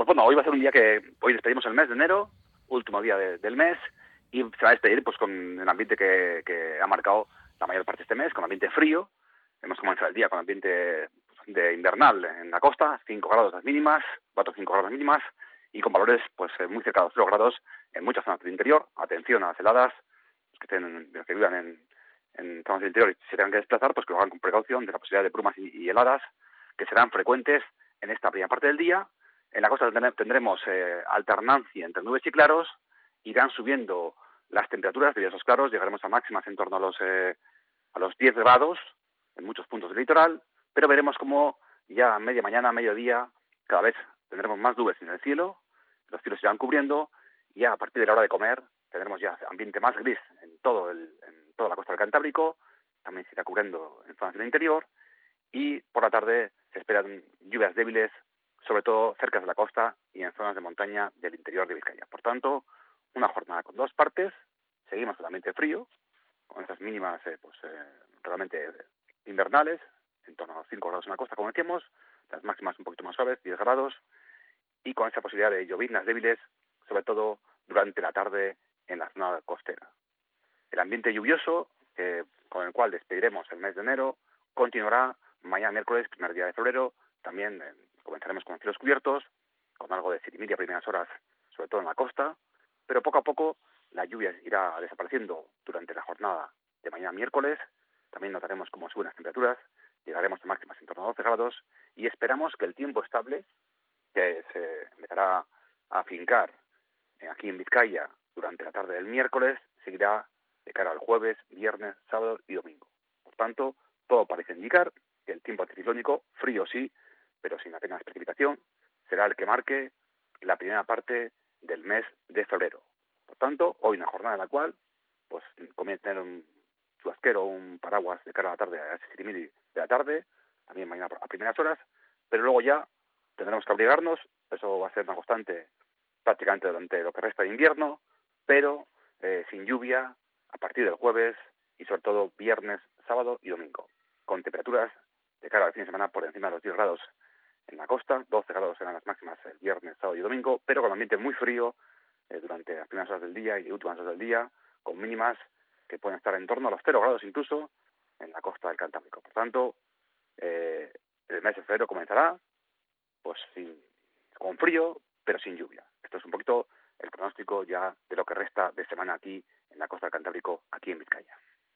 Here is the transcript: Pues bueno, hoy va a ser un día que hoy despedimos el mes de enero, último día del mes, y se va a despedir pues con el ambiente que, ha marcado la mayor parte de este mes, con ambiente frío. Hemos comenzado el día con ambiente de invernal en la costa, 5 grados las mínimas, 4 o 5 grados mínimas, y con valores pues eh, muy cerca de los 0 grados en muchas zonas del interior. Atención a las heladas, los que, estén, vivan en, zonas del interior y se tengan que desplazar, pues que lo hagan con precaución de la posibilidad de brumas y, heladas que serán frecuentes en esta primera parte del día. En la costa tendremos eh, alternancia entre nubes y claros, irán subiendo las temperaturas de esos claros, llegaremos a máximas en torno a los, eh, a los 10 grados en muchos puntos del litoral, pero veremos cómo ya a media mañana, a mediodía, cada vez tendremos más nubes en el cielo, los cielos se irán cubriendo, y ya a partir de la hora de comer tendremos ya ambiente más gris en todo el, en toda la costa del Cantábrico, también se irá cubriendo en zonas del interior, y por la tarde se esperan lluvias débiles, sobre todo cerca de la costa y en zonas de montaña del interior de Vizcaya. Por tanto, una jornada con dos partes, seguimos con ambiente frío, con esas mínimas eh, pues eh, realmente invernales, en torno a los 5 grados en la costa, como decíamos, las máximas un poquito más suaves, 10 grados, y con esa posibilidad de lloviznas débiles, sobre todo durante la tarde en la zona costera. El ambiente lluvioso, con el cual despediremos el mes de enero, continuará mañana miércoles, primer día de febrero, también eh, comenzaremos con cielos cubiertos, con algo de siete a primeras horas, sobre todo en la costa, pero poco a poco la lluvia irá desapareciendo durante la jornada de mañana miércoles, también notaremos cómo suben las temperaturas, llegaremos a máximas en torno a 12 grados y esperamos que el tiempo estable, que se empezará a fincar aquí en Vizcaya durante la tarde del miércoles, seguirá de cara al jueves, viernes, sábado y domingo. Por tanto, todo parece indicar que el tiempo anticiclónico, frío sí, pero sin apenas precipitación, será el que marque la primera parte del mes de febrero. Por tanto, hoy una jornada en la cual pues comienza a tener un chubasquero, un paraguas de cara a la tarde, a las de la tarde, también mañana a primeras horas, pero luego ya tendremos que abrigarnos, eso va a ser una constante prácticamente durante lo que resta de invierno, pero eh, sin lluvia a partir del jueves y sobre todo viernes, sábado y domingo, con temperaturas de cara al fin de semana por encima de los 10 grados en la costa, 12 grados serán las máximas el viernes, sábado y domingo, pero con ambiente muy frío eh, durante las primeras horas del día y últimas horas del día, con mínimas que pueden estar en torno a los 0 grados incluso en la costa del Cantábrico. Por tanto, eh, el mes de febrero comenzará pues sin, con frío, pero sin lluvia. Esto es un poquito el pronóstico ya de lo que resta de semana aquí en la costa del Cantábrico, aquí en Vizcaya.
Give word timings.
Pues 0.00 0.06
bueno, 0.06 0.24
hoy 0.24 0.34
va 0.34 0.40
a 0.40 0.44
ser 0.44 0.54
un 0.54 0.60
día 0.60 0.72
que 0.72 1.02
hoy 1.20 1.34
despedimos 1.34 1.66
el 1.66 1.74
mes 1.74 1.86
de 1.86 1.94
enero, 1.94 2.30
último 2.68 3.02
día 3.02 3.18
del 3.18 3.54
mes, 3.54 3.76
y 4.30 4.38
se 4.40 4.62
va 4.64 4.68
a 4.68 4.70
despedir 4.70 5.04
pues 5.04 5.18
con 5.18 5.60
el 5.60 5.68
ambiente 5.68 5.94
que, 5.94 6.78
ha 6.82 6.86
marcado 6.86 7.28
la 7.60 7.66
mayor 7.66 7.84
parte 7.84 7.98
de 7.98 8.02
este 8.04 8.14
mes, 8.14 8.32
con 8.32 8.42
ambiente 8.42 8.70
frío. 8.70 9.10
Hemos 9.60 9.78
comenzado 9.78 10.08
el 10.08 10.14
día 10.14 10.30
con 10.30 10.38
ambiente 10.38 11.10
de 11.46 11.74
invernal 11.74 12.24
en 12.24 12.50
la 12.50 12.60
costa, 12.60 12.98
5 13.06 13.28
grados 13.28 13.52
las 13.52 13.62
mínimas, 13.62 14.02
4 14.32 14.50
o 14.50 14.54
5 14.54 14.72
grados 14.72 14.90
mínimas, 14.90 15.22
y 15.70 15.82
con 15.82 15.92
valores 15.92 16.22
pues 16.34 16.50
eh, 16.60 16.66
muy 16.66 16.82
cerca 16.82 17.00
de 17.02 17.08
los 17.08 17.12
0 17.12 17.26
grados 17.26 17.62
en 17.92 18.02
muchas 18.02 18.24
zonas 18.24 18.40
del 18.40 18.52
interior. 18.52 18.88
Atención 18.96 19.44
a 19.44 19.48
las 19.48 19.60
heladas, 19.60 19.92
los 20.52 20.60
que, 20.60 20.64
estén, 20.64 21.12
vivan 21.28 21.78
en, 22.38 22.62
zonas 22.64 22.80
del 22.80 22.88
interior 22.88 23.10
y 23.10 23.28
se 23.28 23.36
tengan 23.36 23.50
que 23.50 23.58
desplazar, 23.58 23.92
pues 23.92 24.06
que 24.06 24.14
lo 24.14 24.20
hagan 24.20 24.30
con 24.30 24.40
precaución 24.40 24.86
de 24.86 24.92
la 24.92 24.98
posibilidad 24.98 25.24
de 25.24 25.28
brumas 25.28 25.58
y, 25.58 25.90
heladas 25.90 26.22
que 26.78 26.86
serán 26.86 27.10
frecuentes 27.10 27.62
en 28.00 28.08
esta 28.08 28.30
primera 28.30 28.48
parte 28.48 28.68
del 28.68 28.78
día. 28.78 29.06
En 29.52 29.62
la 29.62 29.68
costa 29.68 29.90
tendremos 30.16 30.60
eh, 30.66 31.02
alternancia 31.08 31.84
entre 31.84 32.02
nubes 32.02 32.24
y 32.24 32.30
claros, 32.30 32.68
irán 33.24 33.50
subiendo 33.50 34.14
las 34.50 34.68
temperaturas 34.68 35.14
de 35.14 35.26
esos 35.26 35.42
claros, 35.44 35.72
llegaremos 35.72 36.04
a 36.04 36.08
máximas 36.08 36.46
en 36.46 36.56
torno 36.56 36.76
a 36.76 36.80
los, 36.80 36.96
eh, 37.00 37.36
a 37.94 37.98
los 37.98 38.16
10 38.18 38.34
grados 38.36 38.78
en 39.36 39.44
muchos 39.44 39.66
puntos 39.66 39.90
del 39.90 40.00
litoral, 40.00 40.42
pero 40.72 40.88
veremos 40.88 41.16
cómo 41.18 41.58
ya 41.88 42.14
a 42.14 42.18
media 42.18 42.42
mañana, 42.42 42.68
a 42.68 42.72
mediodía, 42.72 43.28
cada 43.66 43.82
vez 43.82 43.94
tendremos 44.28 44.58
más 44.58 44.76
nubes 44.76 45.00
en 45.02 45.08
el 45.08 45.20
cielo, 45.20 45.58
los 46.08 46.20
cielos 46.22 46.40
se 46.40 46.46
irán 46.46 46.58
cubriendo, 46.58 47.10
y 47.54 47.60
ya 47.60 47.72
a 47.72 47.76
partir 47.76 48.00
de 48.00 48.06
la 48.06 48.12
hora 48.12 48.22
de 48.22 48.28
comer 48.28 48.62
tendremos 48.90 49.20
ya 49.20 49.38
ambiente 49.48 49.80
más 49.80 49.96
gris 49.96 50.18
en 50.42 50.58
todo 50.58 50.90
el, 50.90 50.98
en 51.26 51.52
toda 51.56 51.70
la 51.70 51.76
costa 51.76 51.92
del 51.92 52.00
Cantábrico, 52.00 52.56
también 53.02 53.24
se 53.26 53.34
irá 53.34 53.44
cubriendo 53.44 54.02
en 54.08 54.16
zonas 54.16 54.34
del 54.34 54.46
interior, 54.46 54.86
y 55.52 55.80
por 55.80 56.02
la 56.02 56.10
tarde 56.10 56.52
se 56.72 56.78
esperan 56.80 57.22
lluvias 57.40 57.74
débiles, 57.74 58.10
sobre 58.66 58.82
todo 58.82 59.14
cerca 59.18 59.40
de 59.40 59.46
la 59.46 59.54
costa 59.54 59.96
y 60.12 60.22
en 60.22 60.32
zonas 60.32 60.54
de 60.54 60.60
montaña 60.60 61.10
del 61.16 61.34
interior 61.34 61.66
de 61.66 61.74
Vizcaya. 61.74 62.06
Por 62.06 62.22
tanto, 62.22 62.64
una 63.14 63.28
jornada 63.28 63.62
con 63.62 63.76
dos 63.76 63.92
partes, 63.92 64.32
seguimos 64.88 65.16
con 65.16 65.26
ambiente 65.26 65.52
frío, 65.52 65.86
con 66.46 66.64
esas 66.64 66.80
mínimas 66.80 67.24
eh, 67.26 67.38
pues 67.40 67.56
eh, 67.64 67.84
realmente 68.22 68.70
invernales, 69.26 69.80
en 70.26 70.36
torno 70.36 70.54
a 70.54 70.58
los 70.58 70.66
5 70.68 70.88
grados 70.88 71.06
en 71.06 71.10
la 71.10 71.16
costa, 71.16 71.36
como 71.36 71.48
decíamos, 71.48 71.82
las 72.30 72.44
máximas 72.44 72.78
un 72.78 72.84
poquito 72.84 73.04
más 73.04 73.16
suaves, 73.16 73.42
10 73.42 73.58
grados, 73.58 73.94
y 74.84 74.94
con 74.94 75.08
esa 75.08 75.20
posibilidad 75.20 75.50
de 75.50 75.66
lloviznas 75.66 76.06
débiles, 76.06 76.38
sobre 76.88 77.02
todo 77.02 77.38
durante 77.66 78.00
la 78.00 78.12
tarde 78.12 78.56
en 78.86 78.98
la 78.98 79.08
zona 79.10 79.40
costera. 79.44 79.90
El 80.70 80.78
ambiente 80.78 81.12
lluvioso, 81.12 81.68
con 82.48 82.66
el 82.66 82.72
cual 82.72 82.90
despediremos 82.90 83.50
el 83.52 83.58
mes 83.58 83.74
de 83.74 83.82
enero, 83.82 84.16
continuará 84.54 85.16
mañana 85.42 85.72
miércoles, 85.72 86.08
primer 86.08 86.34
día 86.34 86.46
de 86.46 86.52
febrero, 86.52 86.92
también 87.22 87.60
eh, 87.62 87.74
comenzaremos 88.10 88.42
con 88.42 88.58
cielos 88.58 88.76
cubiertos, 88.76 89.22
con 89.78 89.92
algo 89.92 90.10
de 90.10 90.18
siete 90.18 90.52
a 90.52 90.56
primeras 90.56 90.86
horas, 90.88 91.08
sobre 91.54 91.68
todo 91.68 91.80
en 91.80 91.86
la 91.86 91.94
costa, 91.94 92.36
pero 92.84 93.02
poco 93.02 93.18
a 93.18 93.22
poco 93.22 93.56
la 93.92 94.04
lluvia 94.04 94.34
irá 94.42 94.80
desapareciendo 94.80 95.46
durante 95.64 95.94
la 95.94 96.02
jornada 96.02 96.52
de 96.82 96.90
mañana 96.90 97.12
miércoles, 97.12 97.56
también 98.10 98.32
notaremos 98.32 98.68
cómo 98.68 98.90
suben 98.90 99.04
las 99.06 99.14
temperaturas, 99.14 99.56
llegaremos 100.04 100.40
a 100.42 100.46
máximas 100.48 100.76
en 100.80 100.86
torno 100.88 101.04
a 101.04 101.06
12 101.06 101.22
grados 101.22 101.64
y 101.94 102.08
esperamos 102.08 102.52
que 102.58 102.64
el 102.64 102.74
tiempo 102.74 103.04
estable, 103.04 103.44
que 104.12 104.42
se 104.52 104.88
empezará 104.96 105.46
a 105.90 106.02
fincar 106.02 106.50
aquí 107.30 107.48
en 107.48 107.58
Vizcaya 107.58 108.10
durante 108.34 108.64
la 108.64 108.72
tarde 108.72 108.94
del 108.94 109.04
miércoles, 109.04 109.56
seguirá 109.84 110.26
de 110.64 110.72
cara 110.72 110.90
al 110.90 110.98
jueves, 110.98 111.38
viernes, 111.48 111.94
sábado 112.10 112.40
y 112.48 112.54
domingo. 112.54 112.88
Por 113.22 113.36
tanto, 113.36 113.76
todo 114.08 114.26
parece 114.26 114.54
indicar 114.54 114.92
que 115.24 115.30
el 115.30 115.42
tiempo 115.42 115.62
anticiclónico, 115.62 116.24
frío 116.34 116.66
sí, 116.66 116.90
pero 117.40 117.58
sin 117.58 117.74
apenas 117.74 118.02
precipitación, 118.02 118.58
será 119.08 119.26
el 119.26 119.36
que 119.36 119.46
marque 119.46 119.92
la 120.40 120.56
primera 120.56 120.84
parte 120.84 121.32
del 121.60 121.82
mes 121.82 122.04
de 122.28 122.44
febrero. 122.46 122.82
Por 123.26 123.36
tanto, 123.36 123.76
hoy 123.80 123.96
una 123.96 124.06
jornada 124.06 124.34
en 124.34 124.40
la 124.40 124.48
cual 124.48 124.74
pues 125.28 125.44
comienza 125.74 126.10
a 126.10 126.12
tener 126.12 126.22
un 126.22 126.44
chubasquero, 127.00 127.44
un 127.44 127.78
paraguas 127.78 128.22
de 128.24 128.32
cara 128.32 128.48
a 128.48 128.52
la 128.52 128.56
tarde, 128.56 128.80
a 128.80 128.86
las 128.86 129.00
de 129.16 129.50
la 129.74 129.86
tarde, 129.86 130.24
también 130.66 130.88
mañana 130.88 131.08
a 131.20 131.26
primeras 131.26 131.58
horas, 131.58 131.78
pero 132.28 132.42
luego 132.42 132.60
ya 132.60 132.86
tendremos 133.36 133.64
que 133.64 133.72
abrigarnos, 133.72 134.18
eso 134.50 134.78
va 134.78 134.88
a 134.88 134.94
ser 134.94 135.04
una 135.04 135.14
constante 135.14 135.68
prácticamente 136.22 136.66
durante 136.66 137.02
lo 137.02 137.12
que 137.12 137.20
resta 137.20 137.42
de 137.42 137.48
invierno, 137.48 138.00
pero 138.44 138.86
eh, 139.20 139.44
sin 139.50 139.64
lluvia 139.64 140.14
a 140.48 140.58
partir 140.58 140.84
del 140.84 140.94
jueves 140.94 141.36
y 141.78 141.84
sobre 141.84 142.02
todo 142.02 142.32
viernes, 142.36 142.80
sábado 143.06 143.38
y 143.42 143.50
domingo, 143.50 143.88
con 144.24 144.42
temperaturas 144.42 144.92
de 145.40 145.48
cara 145.48 145.66
al 145.66 145.72
fin 145.72 145.82
de 145.82 145.86
semana 145.86 146.08
por 146.08 146.24
encima 146.24 146.48
de 146.48 146.54
los 146.54 146.62
10 146.62 146.74
grados 146.74 147.00
en 147.70 147.78
la 147.78 147.86
costa, 147.86 148.24
12 148.28 148.52
grados 148.52 148.76
serán 148.76 148.94
las 148.94 149.06
máximas 149.06 149.38
el 149.46 149.58
viernes, 149.58 149.96
sábado 150.00 150.16
y 150.16 150.20
domingo, 150.20 150.60
pero 150.66 150.82
con 150.82 150.90
ambiente 150.90 151.16
muy 151.16 151.34
frío 151.34 151.76
eh, 152.28 152.40
durante 152.40 152.76
las 152.76 152.88
primeras 152.88 153.10
horas 153.10 153.22
del 153.22 153.34
día 153.34 153.58
y 153.58 153.70
últimas 153.70 153.96
horas 153.98 154.10
del 154.10 154.18
día, 154.18 154.50
con 154.82 154.98
mínimas 154.98 155.38
que 155.88 155.98
pueden 155.98 156.18
estar 156.18 156.34
en 156.34 156.46
torno 156.46 156.68
a 156.68 156.70
los 156.72 156.80
0 156.84 157.00
grados 157.00 157.22
incluso 157.24 157.70
en 158.18 158.32
la 158.32 158.40
costa 158.40 158.68
del 158.68 158.76
Cantábrico. 158.76 159.20
Por 159.20 159.32
tanto, 159.32 159.76
eh, 160.36 160.92
el 161.28 161.42
mes 161.42 161.56
de 161.56 161.62
febrero 161.62 161.86
comenzará 161.86 162.36
pues 163.22 163.38
sin, 163.54 163.80
con 164.36 164.56
frío, 164.58 165.00
pero 165.24 165.38
sin 165.38 165.56
lluvia. 165.56 165.84
Esto 166.02 166.18
es 166.18 166.24
un 166.24 166.30
poquito 166.30 166.66
el 166.98 167.10
pronóstico 167.10 167.64
ya 167.64 167.94
de 168.08 168.16
lo 168.16 168.24
que 168.24 168.34
resta 168.34 168.72
de 168.72 168.84
semana 168.86 169.14
aquí 169.14 169.42
en 169.70 169.78
la 169.78 169.88
costa 169.88 170.06
del 170.06 170.12
Cantábrico, 170.12 170.62
aquí 170.72 170.90
en 170.90 170.98
Vizcaya. 170.98 171.36